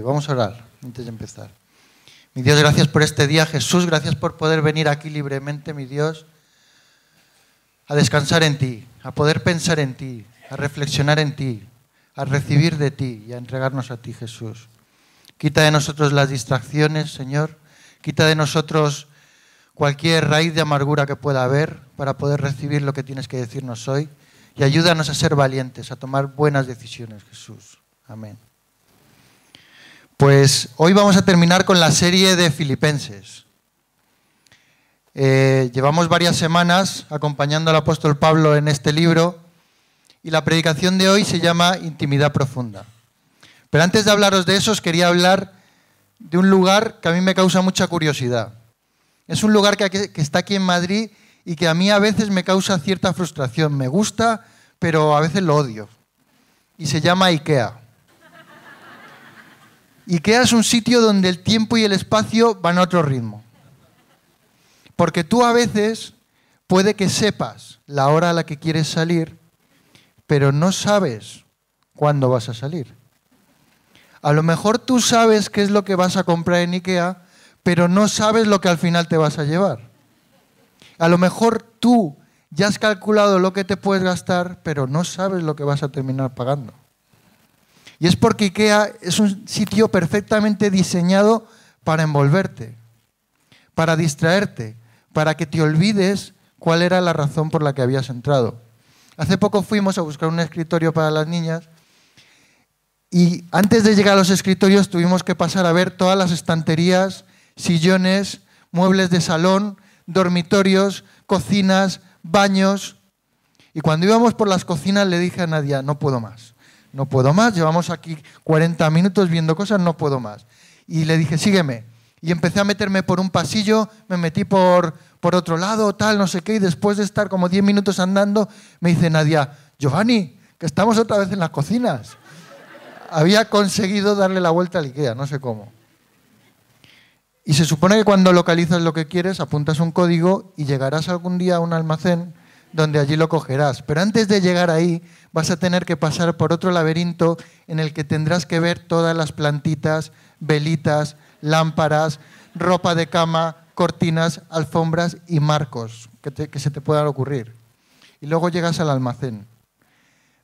[0.00, 1.50] Vamos a orar antes de empezar.
[2.34, 3.46] Mi Dios, gracias por este día.
[3.46, 6.26] Jesús, gracias por poder venir aquí libremente, mi Dios,
[7.86, 11.66] a descansar en ti, a poder pensar en ti, a reflexionar en ti,
[12.14, 14.68] a recibir de ti y a entregarnos a ti, Jesús.
[15.38, 17.56] Quita de nosotros las distracciones, Señor.
[18.02, 19.08] Quita de nosotros
[19.74, 23.86] cualquier raíz de amargura que pueda haber para poder recibir lo que tienes que decirnos
[23.88, 24.08] hoy.
[24.56, 27.78] Y ayúdanos a ser valientes, a tomar buenas decisiones, Jesús.
[28.06, 28.36] Amén.
[30.18, 33.44] Pues hoy vamos a terminar con la serie de Filipenses.
[35.14, 39.38] Eh, llevamos varias semanas acompañando al apóstol Pablo en este libro
[40.24, 42.84] y la predicación de hoy se llama Intimidad Profunda.
[43.70, 45.52] Pero antes de hablaros de eso, os quería hablar
[46.18, 48.54] de un lugar que a mí me causa mucha curiosidad.
[49.28, 51.12] Es un lugar que, que está aquí en Madrid
[51.44, 53.76] y que a mí a veces me causa cierta frustración.
[53.76, 54.44] Me gusta,
[54.80, 55.88] pero a veces lo odio.
[56.76, 57.87] Y se llama IKEA.
[60.08, 63.42] IKEA es un sitio donde el tiempo y el espacio van a otro ritmo.
[64.96, 66.14] Porque tú a veces
[66.66, 69.38] puede que sepas la hora a la que quieres salir,
[70.26, 71.44] pero no sabes
[71.94, 72.94] cuándo vas a salir.
[74.22, 77.22] A lo mejor tú sabes qué es lo que vas a comprar en IKEA,
[77.62, 79.90] pero no sabes lo que al final te vas a llevar.
[80.98, 82.16] A lo mejor tú
[82.50, 85.90] ya has calculado lo que te puedes gastar, pero no sabes lo que vas a
[85.90, 86.72] terminar pagando.
[87.98, 91.46] Y es porque IKEA es un sitio perfectamente diseñado
[91.82, 92.76] para envolverte,
[93.74, 94.76] para distraerte,
[95.12, 98.62] para que te olvides cuál era la razón por la que habías entrado.
[99.16, 101.68] Hace poco fuimos a buscar un escritorio para las niñas
[103.10, 107.24] y antes de llegar a los escritorios tuvimos que pasar a ver todas las estanterías,
[107.56, 112.96] sillones, muebles de salón, dormitorios, cocinas, baños.
[113.74, 116.54] Y cuando íbamos por las cocinas le dije a Nadia, no puedo más
[116.98, 120.46] no puedo más, llevamos aquí 40 minutos viendo cosas, no puedo más.
[120.88, 121.84] Y le dije, sígueme.
[122.20, 126.26] Y empecé a meterme por un pasillo, me metí por, por otro lado, tal, no
[126.26, 128.48] sé qué, y después de estar como 10 minutos andando,
[128.80, 132.16] me dice Nadia, Giovanni, que estamos otra vez en las cocinas.
[133.10, 135.70] Había conseguido darle la vuelta al IKEA, no sé cómo.
[137.44, 141.38] Y se supone que cuando localizas lo que quieres, apuntas un código y llegarás algún
[141.38, 142.34] día a un almacén
[142.72, 143.82] donde allí lo cogerás.
[143.82, 145.02] Pero antes de llegar ahí,
[145.32, 147.36] vas a tener que pasar por otro laberinto
[147.66, 152.20] en el que tendrás que ver todas las plantitas, velitas, lámparas,
[152.54, 157.54] ropa de cama, cortinas, alfombras y marcos que, que se te puedan ocurrir.
[158.20, 159.46] Y luego llegas al almacén.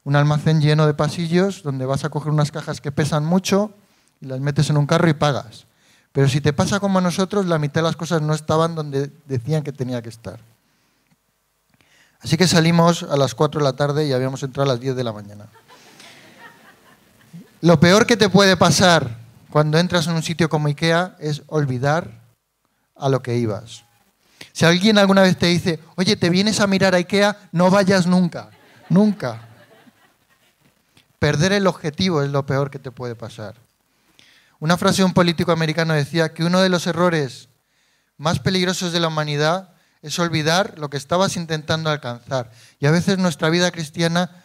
[0.05, 3.73] Un almacén lleno de pasillos donde vas a coger unas cajas que pesan mucho
[4.21, 5.67] y las metes en un carro y pagas.
[6.13, 9.11] Pero si te pasa como a nosotros, la mitad de las cosas no estaban donde
[9.27, 10.39] decían que tenía que estar.
[12.25, 14.97] Así que salimos a las 4 de la tarde y habíamos entrado a las 10
[14.97, 15.47] de la mañana.
[17.61, 19.19] Lo peor que te puede pasar
[19.51, 22.23] cuando entras en un sitio como IKEA es olvidar
[22.97, 23.85] a lo que ibas.
[24.53, 27.37] Si alguien alguna vez te dice, oye, ¿te vienes a mirar a IKEA?
[27.53, 28.49] No vayas nunca,
[28.89, 29.47] nunca.
[31.19, 33.55] Perder el objetivo es lo peor que te puede pasar.
[34.61, 37.51] Una frase de un político americano decía que uno de los errores
[38.17, 39.74] más peligrosos de la humanidad
[40.05, 42.51] es olvidar lo que estabas intentando alcanzar.
[42.79, 44.45] Y a veces nuestra vida cristiana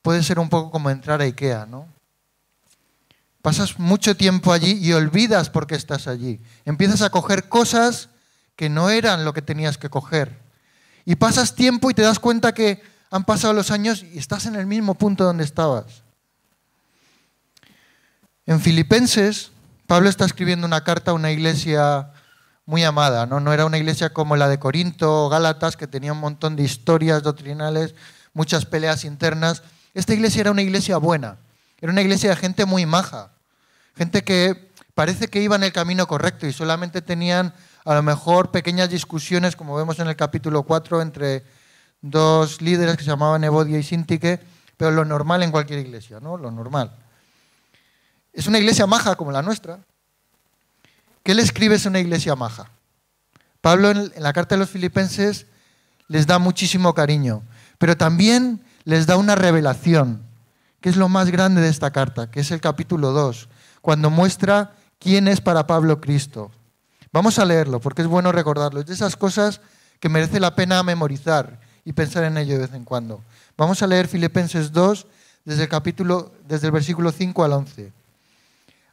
[0.00, 1.88] puede ser un poco como entrar a Ikea, ¿no?
[3.42, 6.40] Pasas mucho tiempo allí y olvidas por qué estás allí.
[6.64, 8.10] Empiezas a coger cosas
[8.54, 10.38] que no eran lo que tenías que coger.
[11.04, 12.80] Y pasas tiempo y te das cuenta que
[13.10, 16.04] han pasado los años y estás en el mismo punto donde estabas.
[18.46, 19.50] En Filipenses,
[19.88, 22.11] Pablo está escribiendo una carta a una iglesia
[22.72, 23.38] muy amada, ¿no?
[23.38, 26.62] No era una iglesia como la de Corinto o Gálatas, que tenía un montón de
[26.62, 27.94] historias doctrinales,
[28.32, 29.62] muchas peleas internas.
[29.92, 31.36] Esta iglesia era una iglesia buena,
[31.82, 33.32] era una iglesia de gente muy maja,
[33.94, 37.52] gente que parece que iba en el camino correcto y solamente tenían
[37.84, 41.44] a lo mejor pequeñas discusiones, como vemos en el capítulo 4, entre
[42.00, 44.40] dos líderes que se llamaban Evodia y Sintique,
[44.78, 46.38] pero lo normal en cualquier iglesia, ¿no?
[46.38, 46.96] Lo normal.
[48.32, 49.80] Es una iglesia maja como la nuestra,
[51.22, 52.70] ¿Qué le escribes a una iglesia maja?
[53.60, 55.46] Pablo en la carta de los filipenses
[56.08, 57.42] les da muchísimo cariño,
[57.78, 60.22] pero también les da una revelación,
[60.80, 63.48] que es lo más grande de esta carta, que es el capítulo 2,
[63.80, 66.50] cuando muestra quién es para Pablo Cristo.
[67.12, 68.80] Vamos a leerlo, porque es bueno recordarlo.
[68.80, 69.60] Es de esas cosas
[70.00, 73.22] que merece la pena memorizar y pensar en ello de vez en cuando.
[73.56, 75.06] Vamos a leer Filipenses 2
[75.44, 77.92] desde el capítulo, desde el versículo 5 al 11.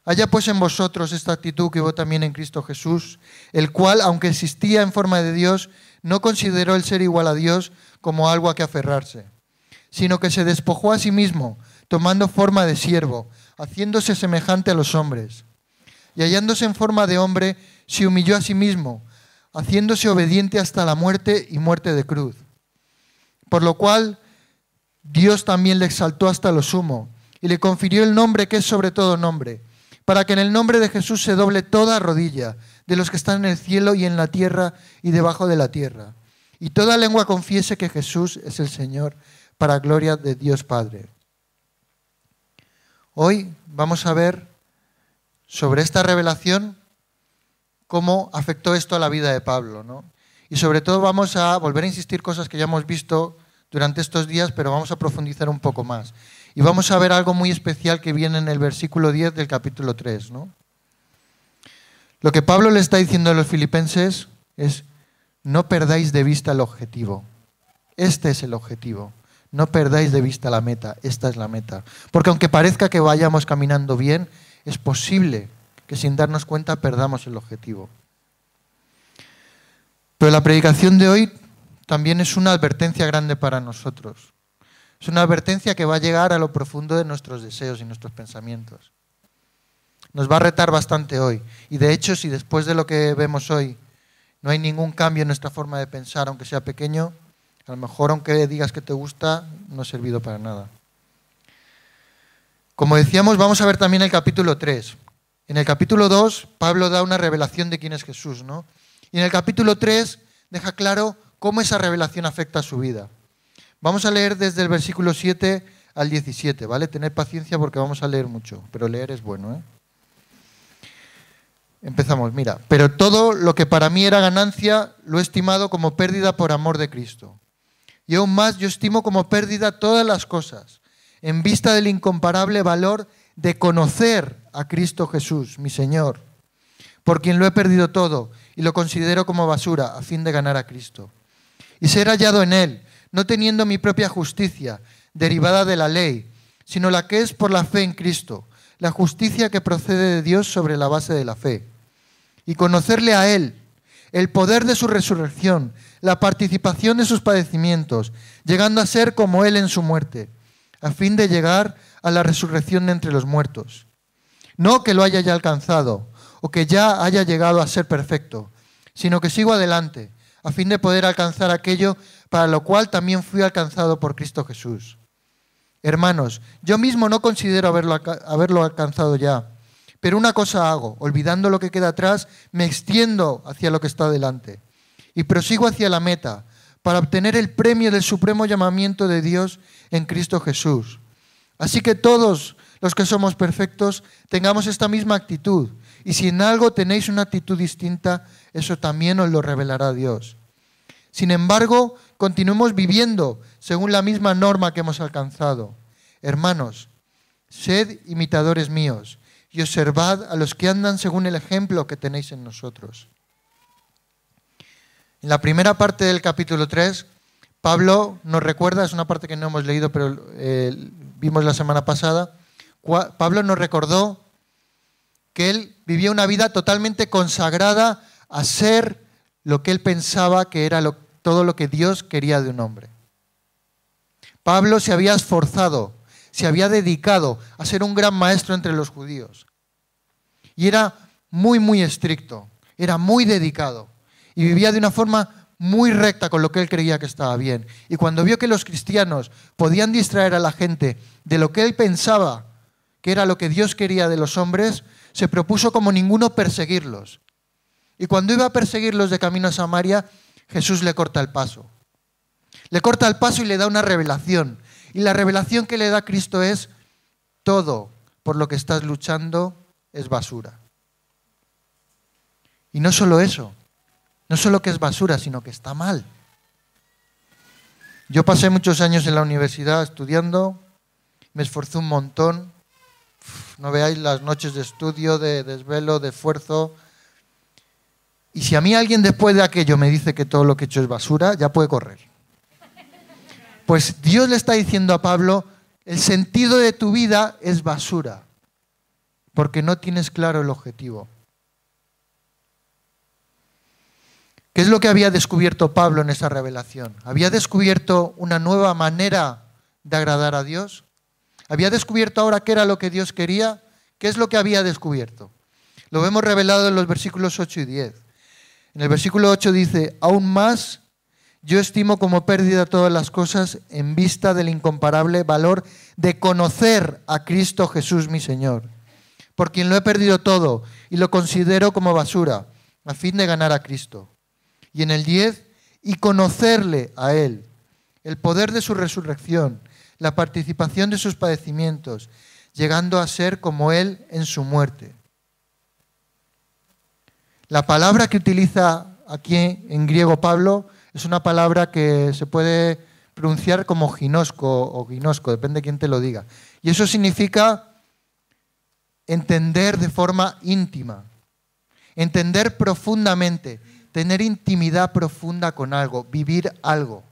[0.04, 3.18] Haya pues en vosotros esta actitud que hubo también en Cristo Jesús,
[3.52, 5.68] el cual, aunque existía en forma de Dios,
[6.02, 9.26] no consideró el ser igual a Dios como algo a que aferrarse,
[9.90, 11.58] sino que se despojó a sí mismo,
[11.88, 15.44] tomando forma de siervo, haciéndose semejante a los hombres.
[16.16, 17.56] y hallándose en forma de hombre,
[17.86, 19.04] se humilló a sí mismo,
[19.52, 22.34] haciéndose obediente hasta la muerte y muerte de cruz.
[23.48, 24.18] Por lo cual
[25.02, 27.08] Dios también le exaltó hasta lo sumo
[27.40, 29.62] y le confirió el nombre que es sobre todo nombre,
[30.10, 32.56] para que en el nombre de Jesús se doble toda rodilla
[32.88, 35.70] de los que están en el cielo y en la tierra y debajo de la
[35.70, 36.16] tierra,
[36.58, 39.14] y toda lengua confiese que Jesús es el Señor,
[39.56, 41.06] para gloria de Dios Padre.
[43.14, 44.48] Hoy vamos a ver
[45.46, 46.76] sobre esta revelación
[47.86, 50.02] cómo afectó esto a la vida de Pablo, ¿no?
[50.48, 53.38] Y sobre todo vamos a volver a insistir cosas que ya hemos visto
[53.70, 56.14] durante estos días, pero vamos a profundizar un poco más.
[56.54, 59.94] Y vamos a ver algo muy especial que viene en el versículo 10 del capítulo
[59.94, 60.30] 3.
[60.30, 60.48] ¿no?
[62.20, 64.84] Lo que Pablo le está diciendo a los filipenses es,
[65.42, 67.24] no perdáis de vista el objetivo.
[67.96, 69.12] Este es el objetivo.
[69.52, 70.96] No perdáis de vista la meta.
[71.02, 71.84] Esta es la meta.
[72.10, 74.28] Porque aunque parezca que vayamos caminando bien,
[74.64, 75.48] es posible
[75.86, 77.88] que sin darnos cuenta perdamos el objetivo.
[80.18, 81.32] Pero la predicación de hoy
[81.86, 84.32] también es una advertencia grande para nosotros.
[85.00, 88.12] Es una advertencia que va a llegar a lo profundo de nuestros deseos y nuestros
[88.12, 88.92] pensamientos.
[90.12, 91.42] Nos va a retar bastante hoy.
[91.70, 93.76] Y de hecho, si después de lo que vemos hoy
[94.42, 97.12] no hay ningún cambio en nuestra forma de pensar, aunque sea pequeño,
[97.66, 100.68] a lo mejor aunque digas que te gusta, no ha servido para nada.
[102.74, 104.96] Como decíamos, vamos a ver también el capítulo 3.
[105.48, 108.64] En el capítulo 2, Pablo da una revelación de quién es Jesús, ¿no?
[109.12, 110.18] Y en el capítulo 3
[110.50, 113.08] deja claro cómo esa revelación afecta a su vida.
[113.80, 116.86] Vamos a leer desde el versículo 7 al 17, ¿vale?
[116.86, 119.62] Tener paciencia porque vamos a leer mucho, pero leer es bueno, ¿eh?
[121.82, 126.36] Empezamos, mira, pero todo lo que para mí era ganancia lo he estimado como pérdida
[126.36, 127.40] por amor de Cristo.
[128.06, 130.82] Y aún más yo estimo como pérdida todas las cosas,
[131.22, 136.20] en vista del incomparable valor de conocer a Cristo Jesús, mi Señor,
[137.02, 140.58] por quien lo he perdido todo y lo considero como basura a fin de ganar
[140.58, 141.10] a Cristo
[141.80, 144.80] y ser hallado en él, no teniendo mi propia justicia
[145.14, 146.30] derivada de la ley,
[146.64, 148.46] sino la que es por la fe en Cristo,
[148.78, 151.66] la justicia que procede de Dios sobre la base de la fe.
[152.46, 153.54] Y conocerle a Él,
[154.12, 158.12] el poder de su resurrección, la participación de sus padecimientos,
[158.44, 160.30] llegando a ser como Él en su muerte,
[160.80, 163.86] a fin de llegar a la resurrección de entre los muertos.
[164.56, 166.08] No que lo haya ya alcanzado
[166.40, 168.50] o que ya haya llegado a ser perfecto,
[168.94, 170.10] sino que sigo adelante
[170.42, 171.96] a fin de poder alcanzar aquello
[172.30, 174.98] para lo cual también fui alcanzado por Cristo Jesús.
[175.82, 179.50] Hermanos, yo mismo no considero haberlo, haberlo alcanzado ya,
[180.00, 184.10] pero una cosa hago, olvidando lo que queda atrás, me extiendo hacia lo que está
[184.10, 184.60] delante
[185.14, 186.46] y prosigo hacia la meta
[186.82, 189.60] para obtener el premio del supremo llamamiento de Dios
[189.90, 191.00] en Cristo Jesús.
[191.58, 195.70] Así que todos los que somos perfectos tengamos esta misma actitud
[196.04, 200.38] y si en algo tenéis una actitud distinta, eso también os lo revelará Dios.
[201.10, 205.74] Sin embargo, continuemos viviendo según la misma norma que hemos alcanzado.
[206.20, 206.90] Hermanos,
[207.48, 209.18] sed imitadores míos
[209.50, 213.08] y observad a los que andan según el ejemplo que tenéis en nosotros.
[215.22, 217.06] En la primera parte del capítulo 3,
[217.62, 220.74] Pablo nos recuerda, es una parte que no hemos leído, pero eh,
[221.16, 222.36] vimos la semana pasada,
[223.16, 224.22] Pablo nos recordó
[225.32, 229.02] que él vivía una vida totalmente consagrada a ser
[229.42, 230.82] lo que él pensaba que era
[231.22, 232.88] todo lo que Dios quería de un hombre.
[234.42, 235.92] Pablo se había esforzado,
[236.30, 239.46] se había dedicado a ser un gran maestro entre los judíos.
[240.56, 240.94] Y era
[241.30, 243.88] muy, muy estricto, era muy dedicado
[244.34, 247.66] y vivía de una forma muy recta con lo que él creía que estaba bien.
[247.88, 251.74] Y cuando vio que los cristianos podían distraer a la gente de lo que él
[251.74, 252.46] pensaba
[253.00, 257.20] que era lo que Dios quería de los hombres, se propuso como ninguno perseguirlos.
[257.98, 260.06] Y cuando iba a perseguirlos de camino a Samaria,
[260.50, 261.66] Jesús le corta el paso.
[262.70, 264.58] Le corta el paso y le da una revelación.
[264.92, 266.68] Y la revelación que le da Cristo es,
[267.42, 267.90] todo
[268.22, 269.56] por lo que estás luchando
[269.92, 270.58] es basura.
[272.72, 273.52] Y no solo eso,
[274.28, 276.04] no solo que es basura, sino que está mal.
[278.08, 280.58] Yo pasé muchos años en la universidad estudiando,
[281.32, 282.52] me esforcé un montón,
[283.58, 286.74] no veáis las noches de estudio, de desvelo, de esfuerzo.
[288.32, 290.66] Y si a mí alguien después de aquello me dice que todo lo que he
[290.66, 291.98] hecho es basura, ya puede correr.
[293.66, 295.44] Pues Dios le está diciendo a Pablo,
[295.84, 298.24] el sentido de tu vida es basura,
[299.34, 301.08] porque no tienes claro el objetivo.
[304.52, 306.96] ¿Qué es lo que había descubierto Pablo en esa revelación?
[307.04, 309.44] Había descubierto una nueva manera
[309.84, 310.84] de agradar a Dios.
[311.48, 313.62] Había descubierto ahora qué era lo que Dios quería.
[313.98, 315.30] ¿Qué es lo que había descubierto?
[315.90, 317.94] Lo vemos revelado en los versículos 8 y 10.
[318.74, 320.80] En el versículo 8 dice, aún más
[321.42, 325.64] yo estimo como pérdida todas las cosas en vista del incomparable valor
[325.96, 328.68] de conocer a Cristo Jesús mi Señor,
[329.34, 332.48] por quien lo he perdido todo y lo considero como basura,
[332.84, 334.14] a fin de ganar a Cristo.
[334.72, 335.46] Y en el 10,
[335.82, 337.46] y conocerle a Él,
[338.04, 339.62] el poder de su resurrección,
[339.98, 342.10] la participación de sus padecimientos,
[342.52, 344.94] llegando a ser como Él en su muerte.
[347.50, 352.78] La palabra que utiliza aquí en griego Pablo es una palabra que se puede
[353.12, 356.26] pronunciar como ginosco o ginosco, depende de quién te lo diga.
[356.62, 357.74] Y eso significa
[359.04, 361.06] entender de forma íntima,
[361.96, 367.02] entender profundamente, tener intimidad profunda con algo, vivir algo.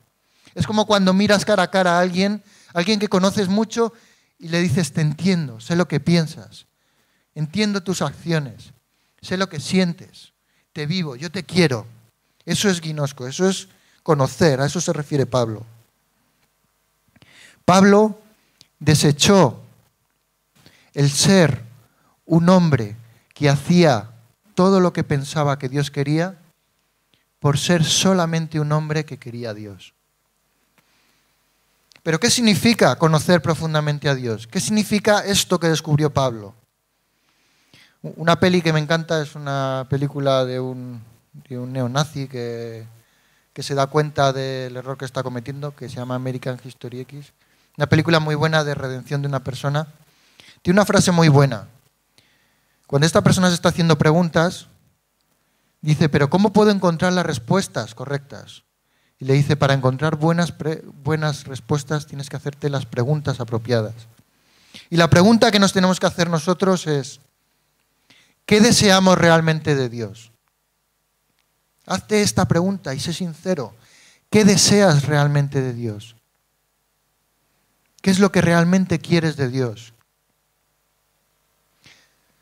[0.55, 3.93] Es como cuando miras cara a cara a alguien, alguien que conoces mucho,
[4.39, 6.67] y le dices, te entiendo, sé lo que piensas,
[7.35, 8.73] entiendo tus acciones,
[9.21, 10.33] sé lo que sientes,
[10.73, 11.87] te vivo, yo te quiero.
[12.45, 13.69] Eso es guinosco, eso es
[14.03, 15.67] conocer, a eso se refiere Pablo.
[17.65, 18.19] Pablo
[18.79, 19.61] desechó
[20.95, 21.63] el ser
[22.25, 22.97] un hombre
[23.35, 24.11] que hacía
[24.55, 26.39] todo lo que pensaba que Dios quería
[27.39, 29.95] por ser solamente un hombre que quería a Dios.
[32.03, 34.47] Pero ¿qué significa conocer profundamente a Dios?
[34.47, 36.55] ¿Qué significa esto que descubrió Pablo?
[38.03, 41.03] Una peli que me encanta es una película de un
[41.49, 42.87] neonazi que,
[43.59, 47.33] que se da cuenta del error que está cometiendo, que se llama American History X.
[47.77, 49.89] Una película muy buena de redención de una persona.
[50.63, 51.67] Tiene una frase muy buena.
[52.87, 54.69] Cuando esta persona se está haciendo preguntas,
[55.81, 58.63] dice, pero ¿cómo puedo encontrar las respuestas correctas?
[59.19, 60.55] Y le dice, para encontrar buenas,
[61.03, 63.95] buenas respuestas tienes que hacerte las preguntas apropiadas.
[64.89, 67.21] Y la pregunta que nos tenemos que hacer nosotros es,
[68.49, 70.33] ¿qué deseamos realmente de Dios?
[71.85, 73.77] Hazte esta pregunta y sé sincero.
[74.31, 76.17] ¿Qué deseas realmente de Dios?
[78.01, 79.93] ¿Qué es lo que realmente quieres de Dios?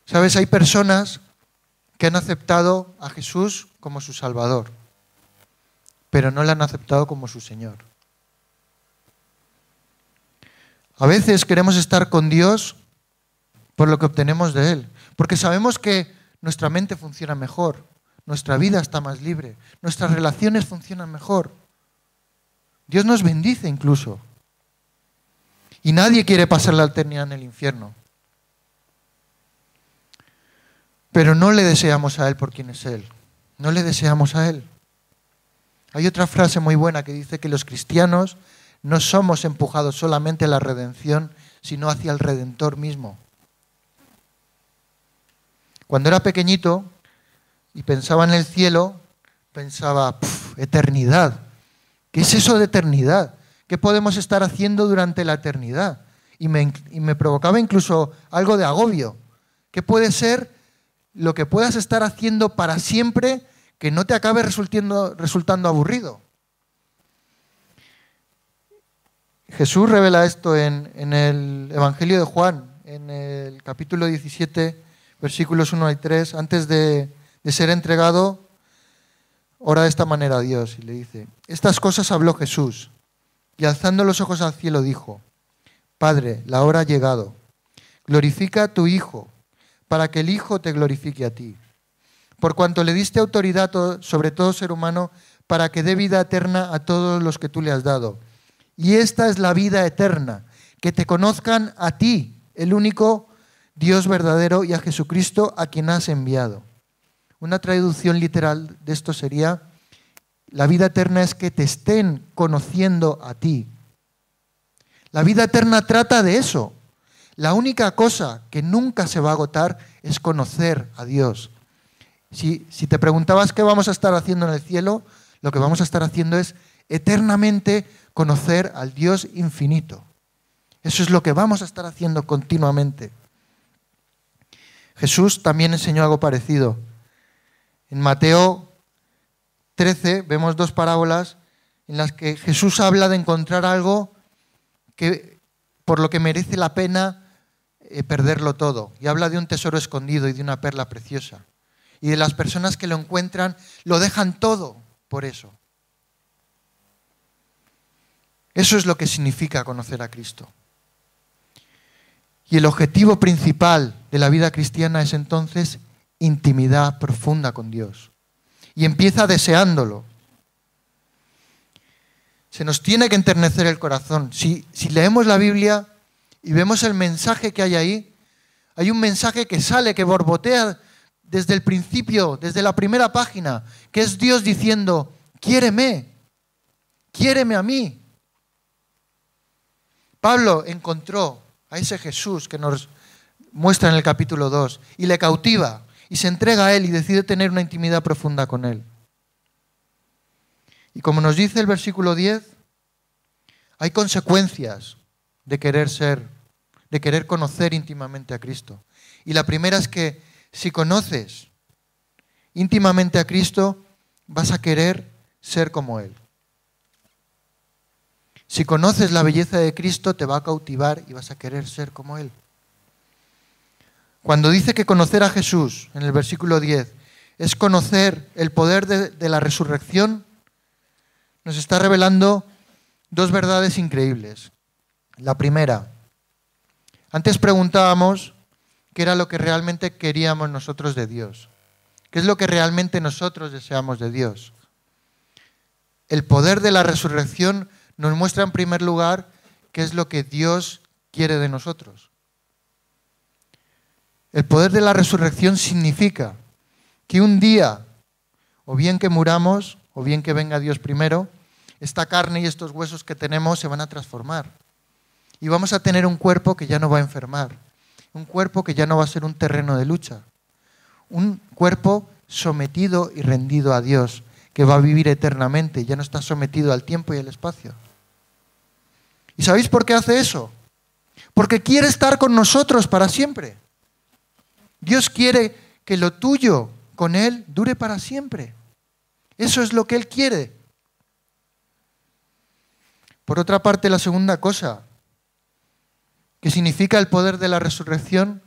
[0.05, 1.19] Sabes, hay personas
[1.97, 4.71] que han aceptado a Jesús como su Salvador,
[6.09, 7.79] pero no le han aceptado como su Señor.
[10.97, 12.77] A veces queremos estar con Dios
[13.75, 17.85] por lo que obtenemos de Él, porque sabemos que nuestra mente funciona mejor,
[18.25, 21.51] nuestra vida está más libre, nuestras relaciones funcionan mejor.
[22.85, 24.21] Dios nos bendice incluso.
[25.81, 27.93] Y nadie quiere pasar la eternidad en el infierno.
[31.11, 33.07] Pero no le deseamos a Él por quien es Él.
[33.57, 34.63] No le deseamos a Él.
[35.93, 38.37] Hay otra frase muy buena que dice que los cristianos
[38.83, 41.31] no somos empujados solamente a la redención,
[41.61, 43.17] sino hacia el Redentor mismo.
[45.87, 46.83] Cuando era pequeñito,
[47.73, 48.99] y pensaba en el cielo,
[49.53, 50.19] pensaba,
[50.57, 51.39] eternidad.
[52.11, 53.35] ¿Qué es eso de eternidad?
[53.67, 56.01] ¿Qué podemos estar haciendo durante la eternidad?
[56.39, 59.15] Y me, provocaba incluso algo de agobio.
[59.71, 60.51] ¿Qué puede ser
[61.13, 63.45] lo que puedas estar haciendo para siempre
[63.77, 66.19] que no te acabe resultando, resultando aburrido?
[69.49, 74.86] Jesús revela esto en, en, el Evangelio de Juan, en el capítulo 17,
[75.21, 77.09] versículos 1 y 3, antes de,
[77.43, 78.47] de ser entregado,
[79.59, 82.91] ora de esta manera a Dios y le dice, estas cosas habló Jesús
[83.57, 85.21] y alzando los ojos al cielo dijo,
[85.97, 87.35] Padre, la hora ha llegado,
[88.05, 89.27] glorifica a tu Hijo,
[89.87, 91.55] para que el Hijo te glorifique a ti,
[92.39, 93.71] por cuanto le diste autoridad
[94.01, 95.11] sobre todo ser humano,
[95.47, 98.19] para que dé vida eterna a todos los que tú le has dado.
[98.75, 100.45] Y esta es la vida eterna,
[100.81, 103.26] que te conozcan a ti, el único
[103.77, 106.63] Dios verdadero, y a Jesucristo a quien has enviado.
[107.39, 109.61] Una traducción literal de esto sería,
[110.49, 113.67] la vida eterna es que te estén conociendo a ti.
[115.11, 116.73] La vida eterna trata de eso.
[117.35, 121.51] La única cosa que nunca se va a agotar es conocer a Dios.
[122.31, 125.03] Si, si, te preguntabas qué vamos a estar haciendo en el cielo,
[125.41, 126.55] lo que vamos a estar haciendo es
[126.89, 130.03] eternamente conocer al Dios infinito.
[130.81, 133.11] Eso es lo que vamos a estar haciendo continuamente.
[134.97, 136.77] Jesús también enseñó algo parecido.
[137.89, 138.71] En Mateo
[139.75, 141.37] 13 vemos dos parábolas
[141.87, 144.13] en las que Jesús habla de encontrar algo
[144.95, 145.39] que,
[145.85, 147.27] por lo que merece la pena
[147.79, 148.93] eh, perderlo todo.
[148.99, 151.45] Y habla de un tesoro escondido y de una perla preciosa.
[152.01, 155.53] Y de las personas que lo encuentran, lo dejan todo por eso.
[158.53, 160.51] Eso es lo que significa conocer a Cristo.
[162.49, 165.79] Y el objetivo principal de la vida cristiana es entonces
[166.19, 168.11] intimidad profunda con Dios.
[168.73, 170.05] Y empieza deseándolo.
[172.49, 174.31] Se nos tiene que enternecer el corazón.
[174.31, 175.87] Si, si leemos la Biblia
[176.41, 178.15] y vemos el mensaje que hay ahí,
[178.75, 180.79] hay un mensaje que sale, que borbotea
[181.23, 186.13] desde el principio, desde la primera página, que es Dios diciendo, quiéreme,
[187.11, 188.01] quiéreme a mí.
[190.21, 192.89] Pablo encontró a ese Jesús que nos
[193.51, 197.23] muestra en el capítulo 2 y le cautiva y se entrega a él y decide
[197.23, 198.83] tener una intimidad profunda con él.
[200.93, 202.43] Y como nos dice el versículo 10,
[203.79, 204.97] hay consecuencias
[205.45, 206.27] de querer ser,
[206.89, 208.83] de querer conocer íntimamente a Cristo.
[209.23, 210.21] Y la primera es que
[210.51, 211.49] si conoces
[212.53, 213.85] íntimamente a Cristo,
[214.25, 216.13] vas a querer ser como Él.
[218.47, 221.91] Si conoces la belleza de Cristo, te va a cautivar y vas a querer ser
[221.91, 222.31] como Él.
[224.23, 226.93] Cuando dice que conocer a Jesús, en el versículo 10,
[227.37, 230.25] es conocer el poder de, la resurrección,
[231.43, 232.45] nos está revelando
[233.09, 234.51] dos verdades increíbles.
[235.17, 235.91] La primera,
[237.11, 238.33] antes preguntábamos
[238.93, 241.49] qué era lo que realmente queríamos nosotros de Dios,
[242.09, 244.53] qué es lo que realmente nosotros deseamos de Dios.
[246.09, 249.29] El poder de la resurrección nos muestra en primer lugar
[249.71, 252.11] qué es lo que Dios quiere de nosotros.
[254.31, 256.35] El poder de la resurrección significa
[257.07, 257.85] que un día,
[258.65, 261.27] o bien que muramos, o bien que venga Dios primero,
[261.79, 264.51] esta carne y estos huesos que tenemos se van a transformar.
[265.39, 267.57] Y vamos a tener un cuerpo que ya no va a enfermar,
[268.13, 270.21] un cuerpo que ya no va a ser un terreno de lucha,
[271.09, 274.23] un cuerpo sometido y rendido a Dios,
[274.53, 277.73] que va a vivir eternamente, ya no está sometido al tiempo y al espacio.
[279.37, 280.51] ¿Y sabéis por qué hace eso?
[281.33, 283.55] Porque quiere estar con nosotros para siempre.
[284.81, 288.53] Dios quiere que lo tuyo con Él dure para siempre.
[289.37, 290.51] Eso es lo que Él quiere.
[293.23, 294.83] Por otra parte, la segunda cosa
[296.39, 298.41] que significa el poder de la resurrección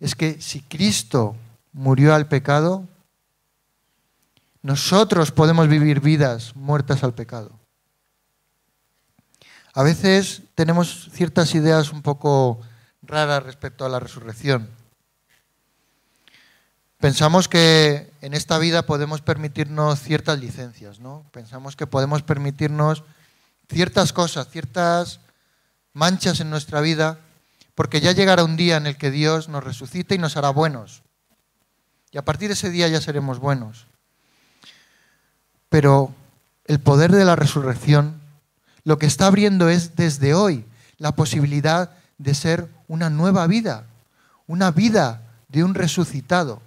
[0.00, 1.36] es que si Cristo
[1.72, 2.86] murió al pecado,
[4.62, 7.52] nosotros podemos vivir vidas muertas al pecado.
[9.76, 12.62] A veces tenemos ciertas ideas un poco
[13.02, 14.70] raras respecto a la resurrección.
[16.96, 21.26] Pensamos que en esta vida podemos permitirnos ciertas licencias, ¿no?
[21.30, 23.04] Pensamos que podemos permitirnos
[23.68, 25.20] ciertas cosas, ciertas
[25.92, 27.18] manchas en nuestra vida,
[27.74, 31.02] porque ya llegará un día en el que Dios nos resucite y nos hará buenos.
[32.12, 33.88] Y a partir de ese día ya seremos buenos.
[35.68, 36.14] Pero
[36.64, 38.24] el poder de la resurrección
[38.86, 40.64] lo que está abriendo es desde hoy
[40.98, 43.88] la posibilidad de ser una nueva vida,
[44.46, 46.62] una vida de un resucitado.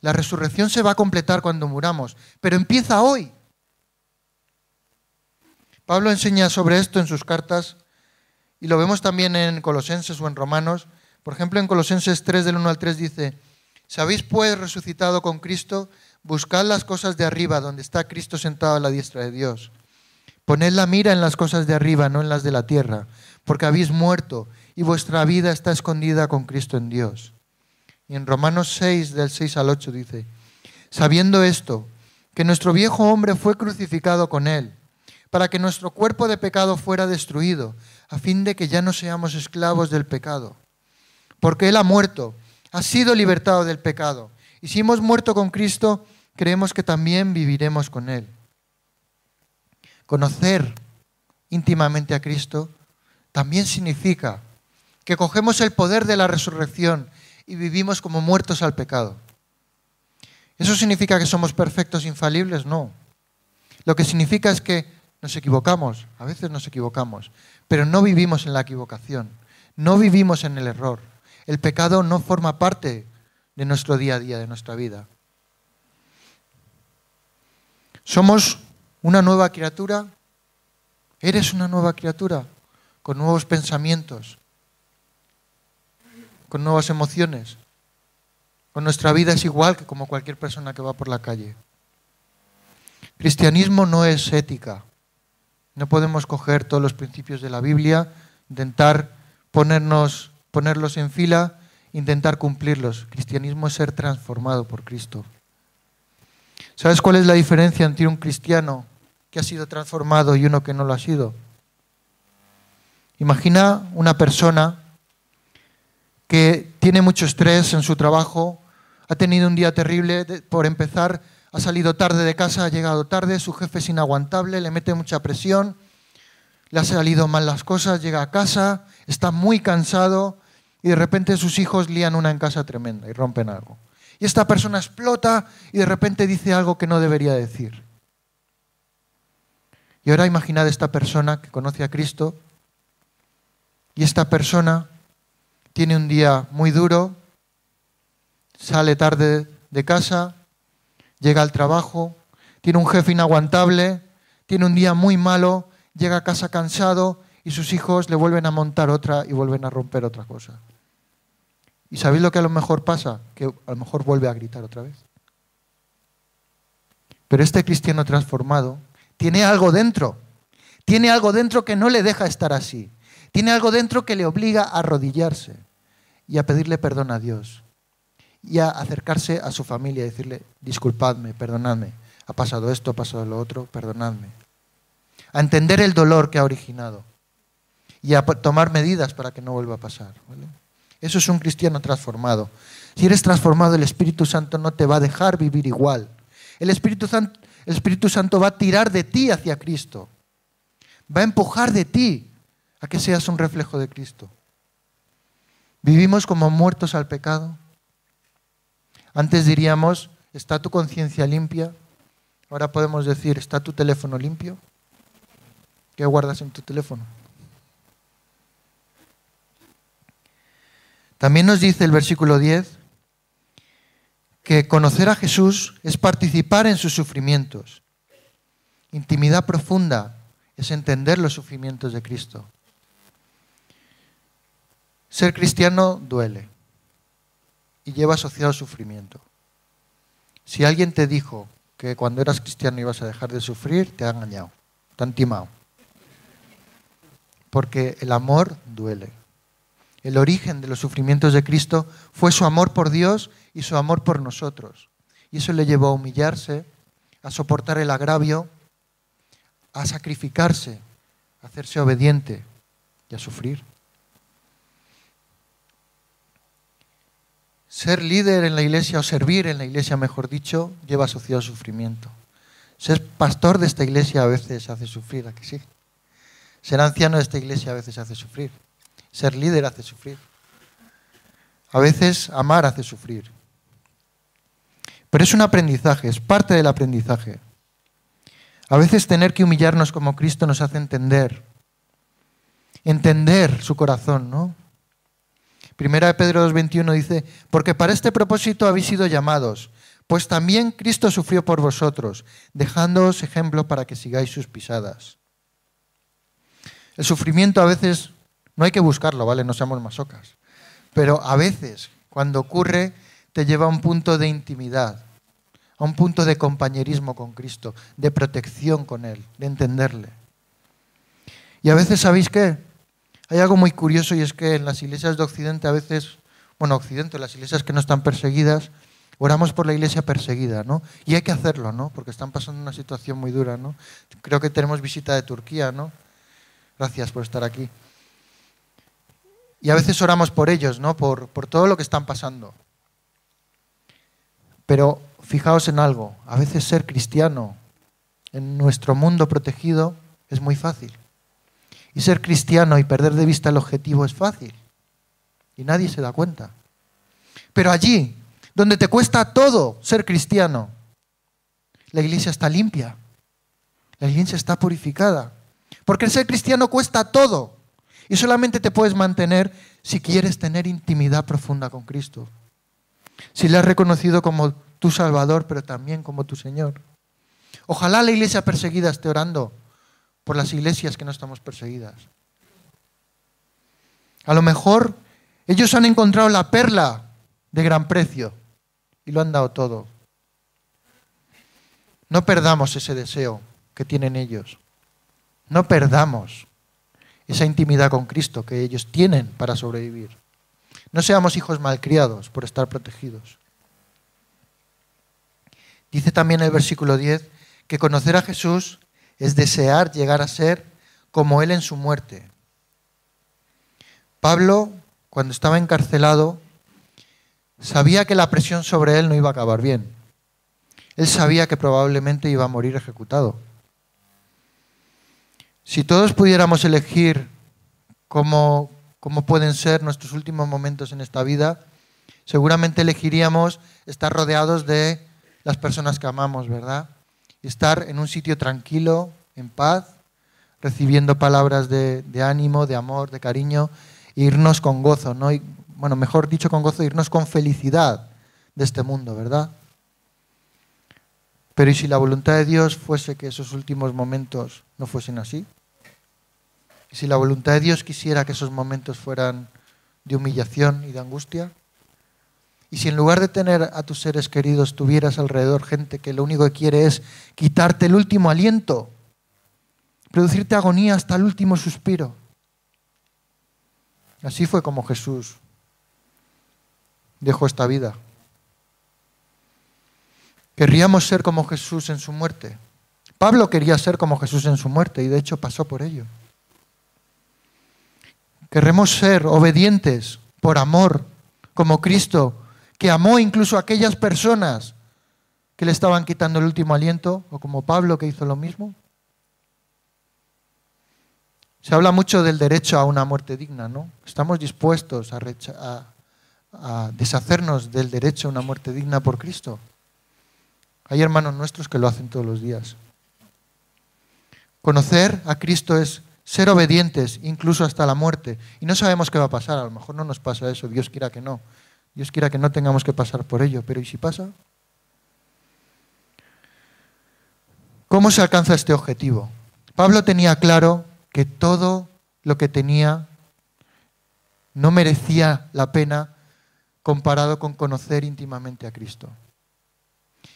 [0.00, 3.30] La resurrección se va a completar cuando muramos, pero empieza hoy.
[5.86, 7.76] Pablo enseña sobre esto en sus cartas
[8.58, 10.88] y lo vemos también en Colosenses o en Romanos.
[11.22, 13.38] Por ejemplo, en Colosenses 3 del 1 al 3 dice,
[13.86, 15.88] ¿sabéis pues resucitado con Cristo?
[16.24, 19.70] Buscad las cosas de arriba, donde está Cristo sentado a la diestra de Dios.
[20.48, 23.06] Poned la mira en las cosas de arriba, no en las de la tierra,
[23.44, 27.34] porque habéis muerto y vuestra vida está escondida con Cristo en Dios.
[28.08, 30.24] Y en Romanos 6, del 6 al 8 dice,
[30.88, 31.86] sabiendo esto,
[32.32, 34.72] que nuestro viejo hombre fue crucificado con él,
[35.28, 37.76] para que nuestro cuerpo de pecado fuera destruido,
[38.08, 40.56] a fin de que ya no seamos esclavos del pecado.
[41.40, 42.34] Porque él ha muerto,
[42.72, 44.30] ha sido libertado del pecado.
[44.62, 46.06] Y si hemos muerto con Cristo,
[46.36, 48.26] creemos que también viviremos con él
[50.08, 50.74] conocer
[51.50, 52.70] íntimamente a Cristo,
[53.30, 54.40] también significa
[55.04, 57.10] que cogemos el poder de la resurrección
[57.46, 59.16] y vivimos como muertos al pecado.
[60.56, 62.64] ¿Eso significa que somos perfectos, infalibles?
[62.64, 62.90] No.
[63.84, 64.90] Lo que significa es que
[65.20, 67.30] nos equivocamos, a veces nos equivocamos,
[67.68, 69.28] pero no vivimos en la equivocación,
[69.76, 71.00] no vivimos en el error.
[71.44, 73.06] El pecado no forma parte
[73.56, 75.06] de nuestro día a día, de nuestra vida.
[78.04, 78.60] Somos
[79.02, 80.06] una nueva criatura,
[81.20, 82.44] eres una nueva criatura
[83.02, 84.38] con nuevos pensamientos,
[86.48, 87.56] con nuevas emociones.
[88.72, 91.56] Con nuestra vida es igual que como cualquier persona que va por la calle.
[93.16, 94.84] Cristianismo no es ética.
[95.74, 98.12] No podemos coger todos los principios de la Biblia,
[98.50, 99.12] intentar
[99.50, 101.58] ponernos, ponerlos en fila,
[101.92, 103.06] intentar cumplirlos.
[103.10, 105.24] Cristianismo es ser transformado por Cristo.
[106.78, 108.86] ¿Sabes cuál es la diferencia entre un cristiano
[109.32, 111.34] que ha sido transformado y uno que no lo ha sido?
[113.18, 114.78] Imagina una persona
[116.28, 118.62] que tiene mucho estrés en su trabajo,
[119.08, 123.40] ha tenido un día terrible, por empezar, ha salido tarde de casa, ha llegado tarde,
[123.40, 125.74] su jefe es inaguantable, le mete mucha presión,
[126.70, 130.38] le ha salido mal las cosas, llega a casa, está muy cansado
[130.80, 133.76] y de repente sus hijos lían una en casa tremenda y rompen algo.
[134.18, 137.84] Y esta persona explota y de repente dice algo que no debería decir.
[140.04, 142.34] Y ahora imaginad esta persona que conoce a Cristo
[143.94, 144.88] y esta persona
[145.72, 147.14] tiene un día muy duro,
[148.58, 150.34] sale tarde de casa,
[151.20, 152.16] llega al trabajo,
[152.60, 154.02] tiene un jefe inaguantable,
[154.46, 158.50] tiene un día muy malo, llega a casa cansado y sus hijos le vuelven a
[158.50, 160.60] montar otra y vuelven a romper otra cosa.
[161.90, 163.20] ¿Y sabéis lo que a lo mejor pasa?
[163.34, 164.96] Que a lo mejor vuelve a gritar otra vez.
[167.28, 168.78] Pero este cristiano transformado
[169.16, 170.18] tiene algo dentro.
[170.84, 172.90] Tiene algo dentro que no le deja estar así.
[173.32, 175.54] Tiene algo dentro que le obliga a arrodillarse
[176.26, 177.62] y a pedirle perdón a Dios.
[178.42, 181.92] Y a acercarse a su familia y decirle, disculpadme, perdonadme.
[182.26, 184.28] Ha pasado esto, ha pasado lo otro, perdonadme.
[185.32, 187.04] A entender el dolor que ha originado
[188.00, 190.14] y a tomar medidas para que no vuelva a pasar.
[191.00, 192.50] Eso es un cristiano transformado.
[192.96, 196.08] Si eres transformado, el Espíritu Santo no te va a dejar vivir igual.
[196.58, 200.08] El Espíritu Santo, el Espíritu Santo va a tirar de ti hacia Cristo.
[201.14, 202.30] Va a empujar de ti
[202.80, 204.28] a que seas un reflejo de Cristo.
[205.82, 207.56] Vivimos como muertos al pecado.
[209.14, 211.72] Antes diríamos, ¿está tu conciencia limpia?
[212.50, 214.58] Ahora podemos decir, ¿está tu teléfono limpio?
[215.94, 217.04] ¿Qué guardas en tu teléfono?
[221.18, 222.78] También nos dice el versículo 10
[224.44, 227.82] que conocer a Jesús es participar en sus sufrimientos.
[228.92, 230.16] Intimidad profunda
[230.56, 232.46] es entender los sufrimientos de Cristo.
[235.10, 236.48] Ser cristiano duele
[237.84, 239.20] y lleva asociado sufrimiento.
[240.44, 244.10] Si alguien te dijo que cuando eras cristiano ibas a dejar de sufrir, te ha
[244.10, 244.50] engañado,
[244.96, 245.48] te ha timado.
[247.50, 249.10] Porque el amor duele
[250.02, 254.04] el origen de los sufrimientos de Cristo fue su amor por Dios y su amor
[254.04, 254.88] por nosotros.
[255.30, 256.64] Y eso le llevó a humillarse,
[257.22, 258.48] a soportar el agravio,
[259.72, 260.80] a sacrificarse,
[261.42, 262.44] a hacerse obediente
[263.08, 263.62] y a sufrir.
[267.68, 272.10] Ser líder en la iglesia o servir en la iglesia, mejor dicho, lleva asociado sufrimiento.
[272.78, 275.60] Ser pastor de esta iglesia a veces hace sufrir, ¿a que sí?
[276.62, 278.50] Ser anciano de esta iglesia a veces hace sufrir.
[279.10, 280.18] Ser líder hace sufrir.
[281.72, 283.30] A veces amar hace sufrir.
[285.10, 287.40] Pero es un aprendizaje, es parte del aprendizaje.
[288.68, 291.42] A veces tener que humillarnos como Cristo nos hace entender,
[292.84, 294.54] entender su corazón, ¿no?
[295.76, 299.70] Primera de Pedro 2.21 dice, porque para este propósito habéis sido llamados,
[300.06, 305.18] pues también Cristo sufrió por vosotros, dejándoos ejemplo para que sigáis sus pisadas.
[306.96, 308.10] El sufrimiento a veces
[308.58, 309.44] no hay que buscarlo, ¿vale?
[309.44, 310.34] No seamos masocas.
[310.92, 312.92] Pero a veces, cuando ocurre,
[313.32, 315.04] te lleva a un punto de intimidad,
[315.78, 320.08] a un punto de compañerismo con Cristo, de protección con Él, de entenderle.
[321.62, 322.58] Y a veces, ¿sabéis qué?
[323.28, 326.18] Hay algo muy curioso y es que en las iglesias de Occidente a veces,
[326.58, 328.72] bueno, Occidente, las iglesias que no están perseguidas,
[329.18, 330.82] oramos por la iglesia perseguida, ¿no?
[331.04, 331.90] Y hay que hacerlo, ¿no?
[331.94, 333.76] Porque están pasando una situación muy dura, ¿no?
[334.20, 335.92] Creo que tenemos visita de Turquía, ¿no?
[336.76, 337.70] Gracias por estar aquí.
[339.60, 340.96] Y a veces oramos por ellos, ¿no?
[340.96, 342.54] Por, por todo lo que están pasando.
[344.66, 347.56] Pero fijaos en algo, a veces ser cristiano
[348.32, 349.96] en nuestro mundo protegido
[350.28, 350.92] es muy fácil.
[351.94, 354.54] Y ser cristiano y perder de vista el objetivo es fácil.
[355.56, 356.50] Y nadie se da cuenta.
[357.52, 358.14] Pero allí,
[358.54, 360.70] donde te cuesta todo ser cristiano,
[361.90, 362.96] la iglesia está limpia.
[363.98, 365.32] La iglesia está purificada.
[365.84, 367.56] Porque ser cristiano cuesta todo.
[368.08, 372.28] Y solamente te puedes mantener si quieres tener intimidad profunda con Cristo.
[373.32, 376.80] Si le has reconocido como tu Salvador, pero también como tu Señor.
[377.66, 379.52] Ojalá la iglesia perseguida esté orando
[380.24, 381.94] por las iglesias que no estamos perseguidas.
[384.24, 384.94] A lo mejor
[385.46, 387.10] ellos han encontrado la perla
[387.52, 388.32] de gran precio
[389.04, 389.86] y lo han dado todo.
[392.08, 393.40] No perdamos ese deseo
[393.74, 394.58] que tienen ellos.
[395.48, 396.47] No perdamos
[397.28, 400.16] esa intimidad con Cristo que ellos tienen para sobrevivir.
[400.90, 403.38] No seamos hijos malcriados por estar protegidos.
[405.92, 407.28] Dice también el versículo 10
[407.66, 408.80] que conocer a Jesús
[409.18, 410.64] es desear llegar a ser
[411.10, 412.28] como Él en su muerte.
[414.20, 414.72] Pablo,
[415.10, 416.40] cuando estaba encarcelado,
[417.60, 419.88] sabía que la presión sobre él no iba a acabar bien.
[420.96, 423.36] Él sabía que probablemente iba a morir ejecutado.
[425.68, 427.28] Si todos pudiéramos elegir
[428.08, 431.60] cómo, cómo pueden ser nuestros últimos momentos en esta vida,
[432.24, 435.06] seguramente elegiríamos estar rodeados de
[435.44, 436.88] las personas que amamos, ¿verdad?
[437.42, 439.84] Estar en un sitio tranquilo, en paz,
[440.62, 443.68] recibiendo palabras de, ánimo, de amor, de cariño,
[444.16, 445.28] e irnos con gozo, ¿no?
[445.76, 448.08] bueno, mejor dicho con gozo, irnos con felicidad
[448.54, 449.50] de este mundo, ¿verdad?
[451.54, 455.44] Pero ¿y si la voluntad de Dios fuese que esos últimos momentos no fuesen así?
[456.90, 459.48] ¿Y si la voluntad de Dios quisiera que esos momentos fueran
[460.04, 461.52] de humillación y de angustia?
[462.70, 466.22] ¿Y si en lugar de tener a tus seres queridos tuvieras alrededor gente que lo
[466.24, 467.02] único que quiere es
[467.34, 468.90] quitarte el último aliento,
[470.10, 472.14] producirte agonía hasta el último suspiro?
[474.22, 475.36] Así fue como Jesús
[477.20, 477.94] dejó esta vida.
[480.54, 482.58] Querríamos ser como Jesús en su muerte.
[483.16, 486.04] Pablo quería ser como Jesús en su muerte y de hecho pasó por ello.
[488.50, 491.04] Queremos ser obedientes por amor,
[491.54, 492.34] como Cristo,
[492.78, 494.74] que amó incluso a aquellas personas
[495.56, 498.74] que le estaban quitando el último aliento, o como Pablo que hizo lo mismo.
[501.60, 503.90] Se habla mucho del derecho a una muerte digna, ¿no?
[504.06, 505.86] Estamos dispuestos a,
[506.52, 509.58] a deshacernos del derecho a una muerte digna por Cristo.
[510.84, 512.76] Hay hermanos nuestros que lo hacen todos los días.
[514.62, 518.38] Conocer a Cristo es ser obedientes incluso hasta la muerte.
[518.60, 520.90] Y no sabemos qué va a pasar, a lo mejor no nos pasa eso, Dios
[520.90, 521.40] quiera que no.
[521.94, 524.28] Dios quiera que no tengamos que pasar por ello, pero ¿y si pasa?
[527.88, 529.30] ¿Cómo se alcanza este objetivo?
[529.74, 531.88] Pablo tenía claro que todo
[532.24, 533.08] lo que tenía
[534.52, 536.14] no merecía la pena
[536.82, 539.08] comparado con conocer íntimamente a Cristo.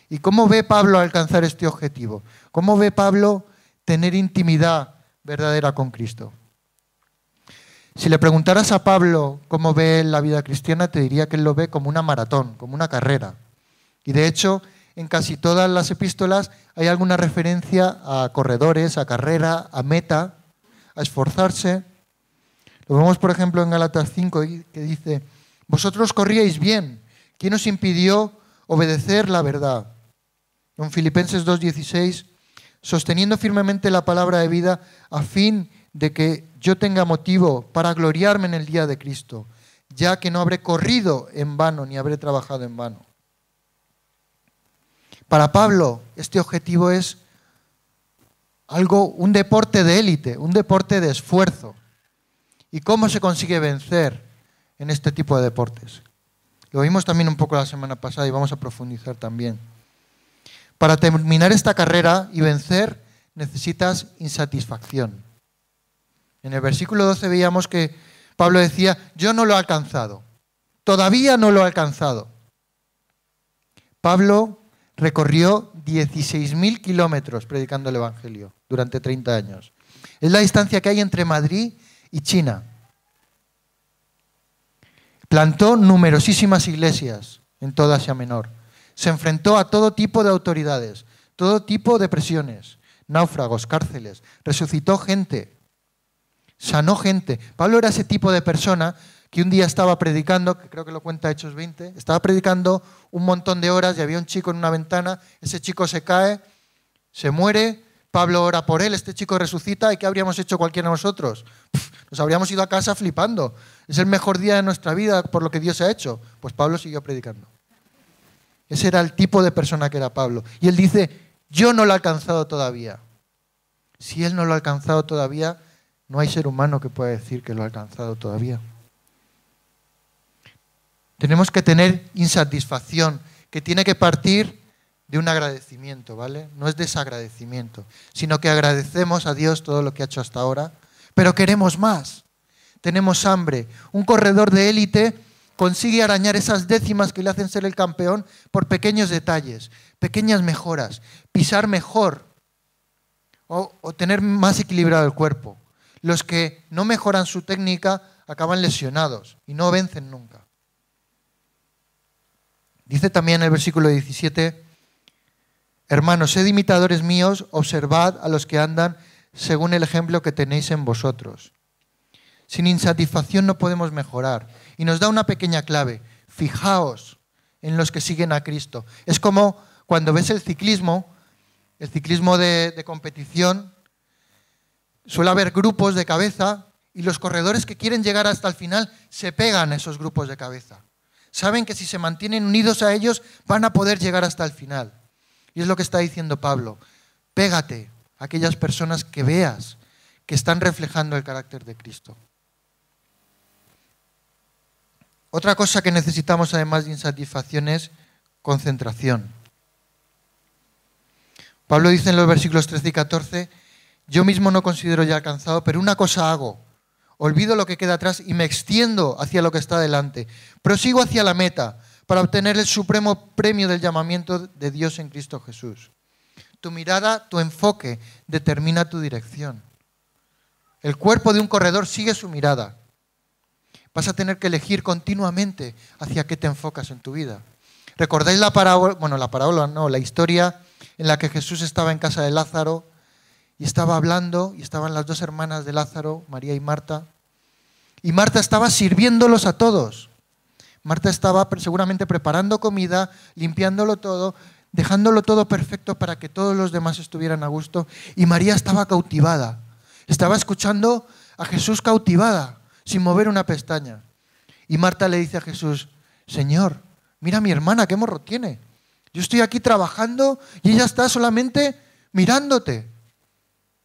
[0.09, 2.23] ¿Y cómo ve Pablo alcanzar este objetivo?
[2.51, 3.45] ¿Cómo ve Pablo
[3.85, 6.33] tener intimidad verdadera con Cristo?
[7.95, 11.55] Si le preguntaras a Pablo cómo ve la vida cristiana, te diría que él lo
[11.55, 13.35] ve como una maratón, como una carrera.
[14.05, 14.63] Y de hecho,
[14.97, 20.39] en casi todas las epístolas hay alguna referencia a corredores, a carrera, a meta,
[20.95, 21.85] a esforzarse.
[22.89, 24.41] Lo vemos, por ejemplo, en Galatas 5,
[24.73, 25.23] que dice,
[25.67, 27.03] vosotros corríais bien,
[27.39, 28.33] ¿quién os impidió
[28.67, 29.93] obedecer la verdad?
[30.79, 32.27] En Filipenses 2.16,
[32.83, 38.47] sosteniendo firmemente la palabra de vida a fin de que yo tenga motivo para gloriarme
[38.47, 39.47] en el día de Cristo,
[39.95, 43.07] ya que no habré corrido en vano ni habré trabajado en vano.
[45.29, 47.19] Para Pablo, este objetivo es
[48.67, 51.75] algo, un deporte de élite, un deporte de esfuerzo.
[52.71, 54.23] ¿Y cómo se consigue vencer
[54.79, 56.03] en este tipo de deportes?
[56.71, 59.59] Lo vimos también un poco la semana pasada y vamos a profundizar también.
[60.79, 63.03] Para terminar esta carrera y vencer
[63.35, 65.23] necesitas insatisfacción.
[66.43, 67.95] En el versículo 12 veíamos que
[68.37, 70.25] Pablo decía, yo no lo he alcanzado,
[70.85, 72.29] todavía no lo he alcanzado.
[74.01, 74.59] Pablo
[74.97, 79.73] recorrió 16.000 kilómetros predicando el Evangelio durante 30 años.
[80.21, 81.75] Es la distancia que hay entre Madrid
[82.11, 82.65] y China.
[85.29, 88.51] Plantó numerosísimas iglesias en toda Asia Menor.
[88.95, 91.05] Se enfrentó a todo tipo de autoridades,
[91.37, 94.23] todo tipo de presiones, náufragos, cárceles.
[94.45, 95.59] Resucitó gente,
[96.59, 97.39] sanó gente.
[97.57, 98.95] Pablo era ese tipo de persona
[99.31, 103.25] que un día estaba predicando, que creo que lo cuenta Hechos 20, estaba predicando un
[103.25, 106.39] montón de horas y había un chico en una ventana, ese chico se cae,
[107.11, 110.93] se muere, Pablo ora por él, este chico resucita y ¿qué habríamos hecho cualquiera de
[110.93, 111.47] nosotros?
[112.13, 113.55] nos habríamos ido a casa flipando.
[113.89, 116.21] Es el mejor día de nuestra vida por lo que Dios ha hecho.
[116.41, 117.49] Pues Pablo siguió predicando.
[118.73, 120.45] Ese era el tipo de persona que era Pablo.
[120.59, 121.11] Y él dice,
[121.51, 123.01] yo no lo he alcanzado todavía.
[123.99, 125.59] Si él no lo ha alcanzado todavía,
[126.09, 128.61] no hay ser humano que pueda decir que lo ha alcanzado todavía.
[131.19, 134.59] Tenemos que tener insatisfacción, que tiene que partir
[135.07, 136.49] de un agradecimiento, ¿vale?
[136.57, 140.73] No es desagradecimiento, sino que agradecemos a Dios todo lo que ha hecho hasta ahora,
[141.13, 142.25] pero queremos más.
[142.81, 143.69] Tenemos hambre.
[143.93, 145.15] Un corredor de élite
[145.57, 151.03] consigue arañar esas décimas que le hacen ser el campeón por pequeños detalles, pequeñas mejoras,
[151.33, 152.27] pisar mejor
[153.47, 155.61] o, tener más equilibrado el cuerpo.
[156.01, 160.47] Los que no mejoran su técnica acaban lesionados y no vencen nunca.
[162.85, 164.65] Dice también el versículo 17,
[165.89, 168.97] hermanos, sed imitadores míos, observad a los que andan
[169.35, 171.53] según el ejemplo que tenéis en vosotros.
[172.47, 174.49] Sin insatisfacción no podemos mejorar.
[174.83, 176.03] Y nos da una pequeña clave.
[176.27, 177.21] fijaos
[177.61, 178.85] en los que siguen a Cristo.
[179.07, 181.15] Es como cuando ves el ciclismo,
[181.79, 183.73] el ciclismo de, competición,
[185.07, 189.31] suele haber grupos de cabeza y los corredores que quieren llegar hasta el final se
[189.31, 190.83] pegan a esos grupos de cabeza.
[191.31, 195.01] Saben que si se mantienen unidos a ellos van a poder llegar hasta el final.
[195.55, 196.77] Y es lo que está diciendo Pablo.
[197.35, 199.79] Pégate a aquellas personas que veas
[200.27, 202.17] que están reflejando el carácter de Cristo.
[205.35, 207.91] Otra cosa que necesitamos además de insatisfacción es
[208.43, 209.33] concentración.
[211.67, 213.51] Pablo dice en los versículos 13 y 14,
[214.09, 216.63] yo mismo no considero ya alcanzado, pero una cosa hago,
[217.17, 220.29] olvido lo que queda atrás y me extiendo hacia lo que está delante.
[220.61, 225.41] Prosigo hacia la meta para obtener el supremo premio del llamamiento de Dios en Cristo
[225.41, 225.93] Jesús.
[226.61, 229.63] Tu mirada, tu enfoque determina tu dirección.
[230.83, 232.82] El cuerpo de un corredor sigue su mirada.
[233.95, 237.43] Vas a tener que elegir continuamente hacia qué te enfocas en tu vida.
[237.97, 238.95] ¿Recordáis la parábola?
[238.95, 240.61] Bueno, la parábola no, la historia
[240.97, 242.87] en la que Jesús estaba en casa de Lázaro
[243.59, 247.05] y estaba hablando y estaban las dos hermanas de Lázaro, María y Marta.
[248.03, 250.09] Y Marta estaba sirviéndolos a todos.
[250.83, 254.35] Marta estaba seguramente preparando comida, limpiándolo todo,
[254.73, 257.87] dejándolo todo perfecto para que todos los demás estuvieran a gusto.
[258.17, 259.61] Y María estaba cautivada.
[260.07, 264.03] Estaba escuchando a Jesús cautivada sin mover una pestaña.
[264.69, 265.89] Y Marta le dice a Jesús,
[266.27, 266.83] Señor,
[267.21, 268.59] mira a mi hermana, qué morro tiene.
[269.13, 271.79] Yo estoy aquí trabajando y ella está solamente
[272.13, 272.89] mirándote.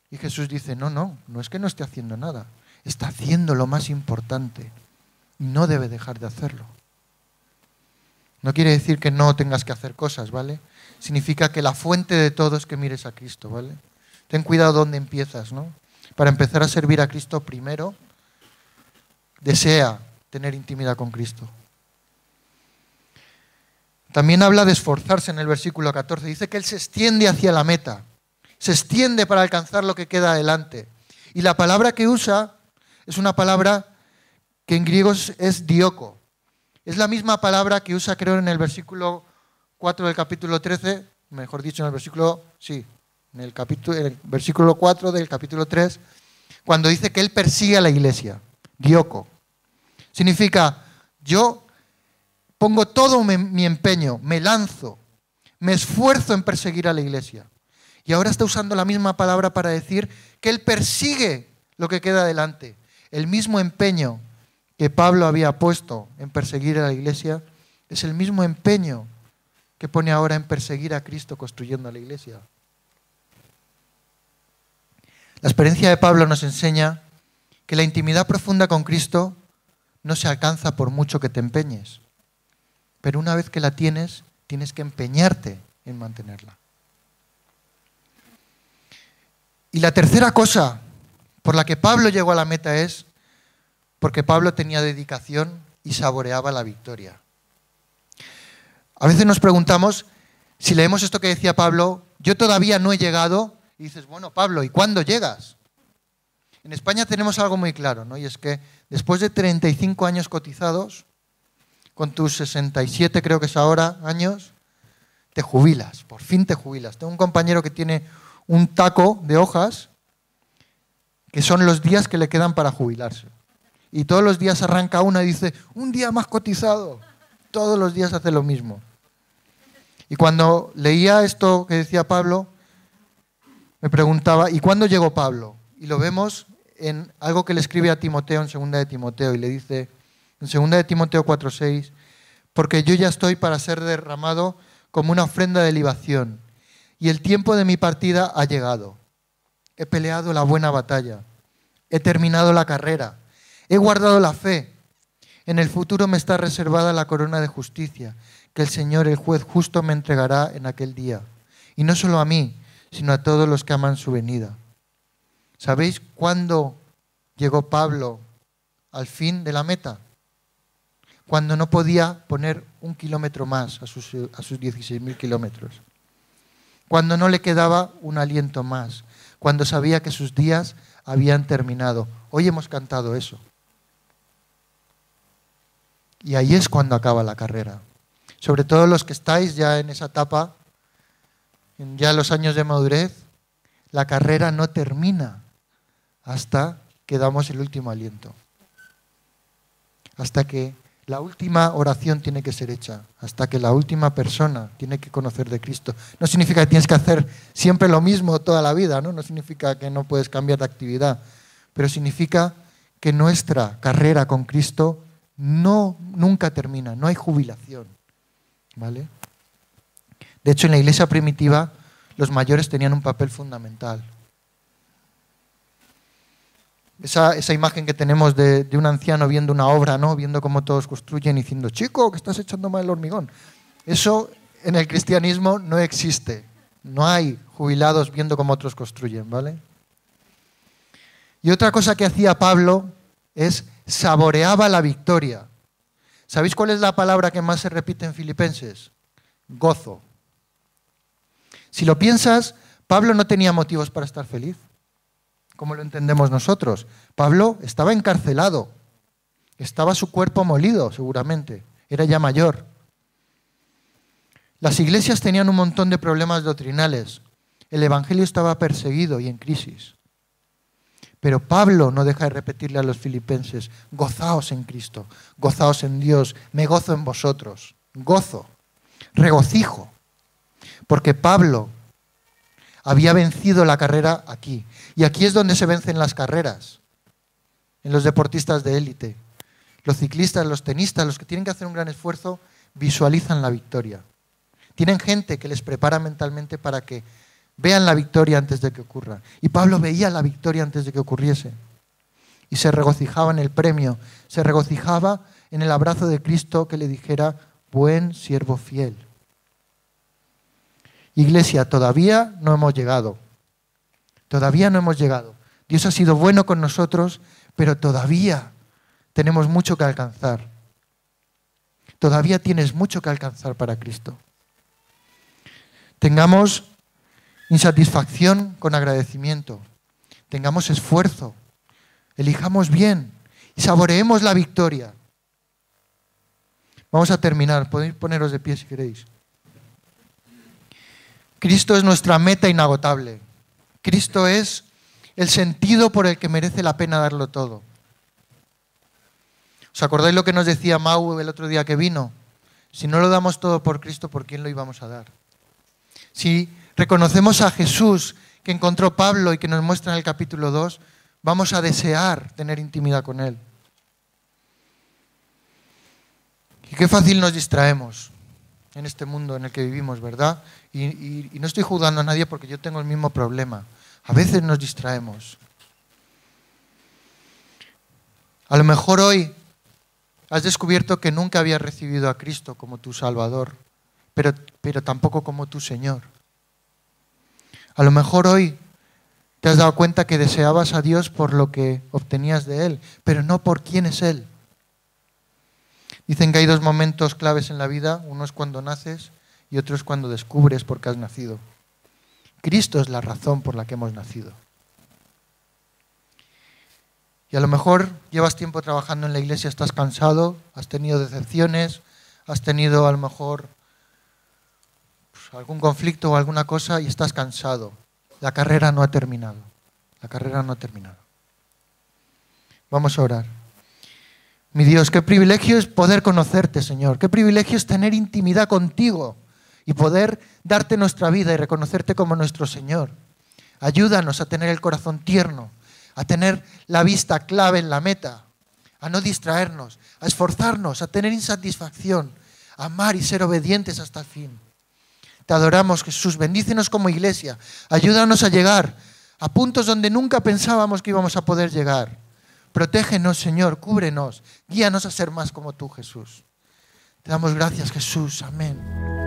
[0.10, 2.48] Y Jesús dice, no, no, no es que no esté haciendo nada,
[2.86, 4.72] está haciendo lo más importante
[5.38, 6.66] y no debe dejar de hacerlo.
[8.42, 10.62] No quiere decir que no tengas que hacer cosas, ¿vale?
[11.00, 13.76] Significa que la fuente de todo es que mires a Cristo, ¿vale?
[14.28, 15.74] Ten cuidado dónde empiezas, ¿no?
[16.16, 17.94] Para empezar a servir a Cristo primero,
[19.42, 21.48] desea tener intimidad con Cristo.
[24.12, 26.26] También habla de esforzarse en el versículo 14.
[26.26, 28.04] Dice que Él se extiende hacia la meta,
[28.58, 30.88] se extiende para alcanzar lo que queda adelante.
[31.34, 32.56] Y la palabra que usa
[33.06, 33.86] es una palabra
[34.66, 36.18] que en griego es dioco.
[36.84, 39.26] Es la misma palabra que usa, creo, en el versículo
[39.78, 42.86] 4 del capítulo 13, mejor dicho, en el versículo, sí,
[43.34, 46.00] en el, capítulo, en el versículo 4 del capítulo 3,
[46.66, 48.42] cuando dice que Él persigue a la iglesia.
[48.78, 49.28] Dioco.
[50.12, 50.84] Significa,
[51.24, 51.66] yo
[52.58, 54.98] pongo todo mi empeño, me lanzo,
[55.60, 57.46] me esfuerzo en perseguir a la iglesia.
[58.08, 60.10] Y ahora está usando la misma palabra para decir
[60.40, 62.76] que Él persigue lo que queda adelante.
[63.12, 64.20] El mismo empeño
[64.78, 67.44] que Pablo había puesto en perseguir a la iglesia
[67.90, 69.06] es el mismo empeño
[69.78, 72.40] que pone ahora en perseguir a Cristo construyendo la iglesia.
[75.42, 77.04] La experiencia de Pablo nos enseña
[77.68, 79.36] que la intimidad profunda con Cristo
[80.02, 82.00] no se alcanza por mucho que te empeñes,
[83.02, 86.58] pero una vez que la tienes, tienes que empeñarte en mantenerla.
[89.72, 90.82] Y la tercera cosa
[91.44, 93.06] por la que Pablo llegó a la meta es
[94.00, 97.20] porque Pablo tenía dedicación y saboreaba la victoria.
[98.96, 100.06] A veces nos preguntamos,
[100.58, 104.64] si leemos esto que decía Pablo, yo todavía no he llegado, y dices, bueno, Pablo,
[104.64, 105.57] ¿y cuándo llegas?
[106.68, 108.18] En España tenemos algo muy claro, ¿no?
[108.18, 111.06] Y es que después de 35 años cotizados,
[111.94, 114.52] con tus 67 creo que es ahora años,
[115.32, 116.98] te jubilas, por fin te jubilas.
[116.98, 118.04] Tengo un compañero que tiene
[118.48, 119.92] un taco de hojas
[121.32, 123.28] que son los días que le quedan para jubilarse.
[123.90, 127.00] Y todos los días arranca una y dice, un día más cotizado.
[127.50, 128.82] Todos los días hace lo mismo.
[130.10, 132.46] Y cuando leía esto que decía Pablo,
[133.80, 135.56] me preguntaba, ¿y cuándo llegó Pablo?
[135.80, 136.46] Y lo vemos
[136.80, 139.90] en algo que le escribe a Timoteo en segunda de Timoteo y le dice
[140.40, 141.92] en segunda de Timoteo 4:6,
[142.54, 144.58] porque yo ya estoy para ser derramado
[144.92, 146.40] como una ofrenda de libación
[147.00, 148.98] y el tiempo de mi partida ha llegado.
[149.76, 151.22] He peleado la buena batalla,
[151.90, 153.20] he terminado la carrera,
[153.70, 154.74] he guardado la fe.
[155.46, 158.16] En el futuro me está reservada la corona de justicia
[158.54, 161.22] que el Señor, el juez justo, me entregará en aquel día.
[161.76, 162.60] Y no solo a mí,
[162.92, 164.58] sino a todos los que aman su venida.
[165.58, 166.76] ¿Sabéis cuándo
[167.36, 168.20] llegó Pablo
[168.92, 170.00] al fin de la meta?
[171.28, 175.82] Cuando no podía poner un kilómetro más a sus, a sus 16.000 kilómetros.
[176.88, 179.04] Cuando no le quedaba un aliento más.
[179.40, 182.08] Cuando sabía que sus días habían terminado.
[182.30, 183.40] Hoy hemos cantado eso.
[186.24, 187.82] Y ahí es cuando acaba la carrera.
[188.40, 190.56] Sobre todo los que estáis ya en esa etapa,
[191.78, 193.24] ya en los años de madurez,
[193.92, 195.44] la carrera no termina
[196.28, 198.36] hasta que damos el último aliento.
[200.18, 200.76] Hasta que
[201.10, 205.50] La última oración tiene que ser hecha hasta que la última persona tiene que conocer
[205.50, 205.96] de Cristo.
[206.20, 209.14] No significa que tienes que hacer siempre lo mismo toda la vida, ¿no?
[209.14, 211.22] No significa que no puedes cambiar de actividad,
[211.72, 212.56] pero significa
[213.00, 215.02] que nuestra carrera con Cristo
[215.38, 217.88] no nunca termina, no hay jubilación.
[218.76, 219.08] ¿Vale?
[220.44, 221.72] De hecho, en la iglesia primitiva
[222.18, 224.04] los mayores tenían un papel fundamental.
[227.02, 230.16] Esa, imagen que tenemos de, un anciano viendo una obra, ¿no?
[230.16, 233.30] viendo cómo todos construyen y diciendo, chico, que estás echando mal el hormigón.
[233.86, 234.32] Eso
[234.64, 236.46] en el cristianismo no existe.
[236.84, 239.58] No hay jubilados viendo cómo otros construyen, ¿vale?
[241.44, 242.90] Y otra cosa que hacía Pablo
[243.36, 245.48] es saboreaba la victoria.
[246.26, 248.92] ¿Sabéis cuál es la palabra que más se repite en Filipenses?
[249.48, 250.02] Gozo.
[251.70, 252.56] Si lo piensas,
[252.88, 254.58] Pablo no tenía motivos para estar feliz
[255.58, 256.88] como lo entendemos nosotros.
[257.16, 258.70] Pablo estaba encarcelado,
[259.58, 262.66] estaba su cuerpo molido seguramente, era ya mayor.
[264.62, 267.22] Las iglesias tenían un montón de problemas doctrinales,
[267.70, 269.96] el Evangelio estaba perseguido y en crisis.
[271.20, 276.36] Pero Pablo no deja de repetirle a los filipenses, gozaos en Cristo, gozaos en Dios,
[276.54, 278.46] me gozo en vosotros, gozo,
[279.14, 279.90] regocijo,
[280.86, 281.70] porque Pablo
[282.84, 284.66] había vencido la carrera aquí.
[284.98, 286.80] Y aquí es donde se vencen las carreras,
[287.84, 289.16] en los deportistas de élite.
[289.84, 292.40] Los ciclistas, los tenistas, los que tienen que hacer un gran esfuerzo,
[292.74, 294.02] visualizan la victoria.
[294.74, 297.04] Tienen gente que les prepara mentalmente para que
[297.58, 299.22] vean la victoria antes de que ocurra.
[299.40, 301.54] Y Pablo veía la victoria antes de que ocurriese.
[302.50, 305.22] Y se regocijaba en el premio, se regocijaba
[305.52, 307.38] en el abrazo de Cristo que le dijera,
[307.72, 308.98] buen siervo fiel.
[311.14, 313.27] Iglesia, todavía no hemos llegado.
[314.28, 315.36] Todavía no hemos llegado.
[315.68, 317.22] Dios ha sido bueno con nosotros,
[317.56, 318.52] pero todavía
[319.14, 320.50] tenemos mucho que alcanzar.
[322.00, 324.18] Todavía tienes mucho que alcanzar para Cristo.
[326.00, 326.66] Tengamos
[327.50, 329.60] insatisfacción con agradecimiento.
[330.30, 331.34] Tengamos esfuerzo.
[332.16, 333.12] Elijamos bien
[333.56, 334.94] y saboreemos la victoria.
[336.92, 337.70] Vamos a terminar.
[337.70, 339.06] Podéis poneros de pie si queréis.
[341.40, 343.20] Cristo es nuestra meta inagotable.
[343.88, 344.66] Cristo es
[345.16, 347.64] el sentido por el que merece la pena darlo todo.
[349.74, 352.12] ¿Os acordáis lo que nos decía Mau el otro día que vino?
[352.70, 355.06] Si no lo damos todo por Cristo, ¿por quién lo íbamos a dar?
[356.12, 360.82] Si reconocemos a Jesús que encontró Pablo y que nos muestra en el capítulo 2,
[361.22, 363.38] vamos a desear tener intimidad con Él.
[366.70, 368.12] Y qué fácil nos distraemos
[368.78, 370.44] en este mundo en el que vivimos, ¿verdad?
[370.72, 373.66] Y, no estoy juzgando a nadie porque yo tengo el mismo problema.
[374.08, 375.38] A veces nos distraemos.
[378.48, 379.34] A lo mejor hoy
[380.30, 383.56] has descubierto que nunca habías recibido a Cristo como tu Salvador,
[384.14, 386.04] pero, pero tampoco como tu Señor.
[387.76, 388.58] A lo mejor hoy
[389.42, 393.24] te has dado cuenta que deseabas a Dios por lo que obtenías de Él, pero
[393.24, 394.26] no por quién es Él.
[396.08, 399.12] Dicen que hay dos momentos claves en la vida, uno es cuando naces
[399.52, 401.40] y otro es cuando descubres por qué has nacido.
[402.42, 404.32] Cristo es la razón por la que hemos nacido.
[407.30, 411.82] Y a lo mejor llevas tiempo trabajando en la iglesia, estás cansado, has tenido decepciones,
[412.26, 413.50] has tenido a lo mejor
[415.12, 417.74] pues, algún conflicto o alguna cosa y estás cansado.
[418.22, 419.38] La carrera no ha terminado.
[420.02, 420.98] La carrera no ha terminado.
[422.70, 423.26] Vamos a orar.
[424.54, 426.98] Mi Dios, qué privilegio es poder conocerte, Señor.
[426.98, 429.16] Qué privilegio es tener intimidad contigo
[429.68, 432.90] y poder darte nuestra vida y reconocerte como nuestro Señor.
[433.60, 435.52] Ayúdanos a tener el corazón tierno,
[435.94, 438.24] a tener la vista clave en la meta,
[438.80, 442.14] a no distraernos, a esforzarnos, a tener insatisfacción,
[442.56, 444.40] a amar y ser obedientes hasta el fin.
[445.26, 446.16] Te adoramos, Jesús.
[446.16, 447.38] Bendícenos como iglesia.
[447.70, 448.78] Ayúdanos a llegar
[449.20, 452.00] a puntos donde nunca pensábamos que íbamos a poder llegar.
[452.54, 456.24] Protégenos, Señor, cúbrenos, guíanos a ser más como tú, Jesús.
[457.04, 458.22] Te damos gracias, Jesús.
[458.22, 459.07] Amén.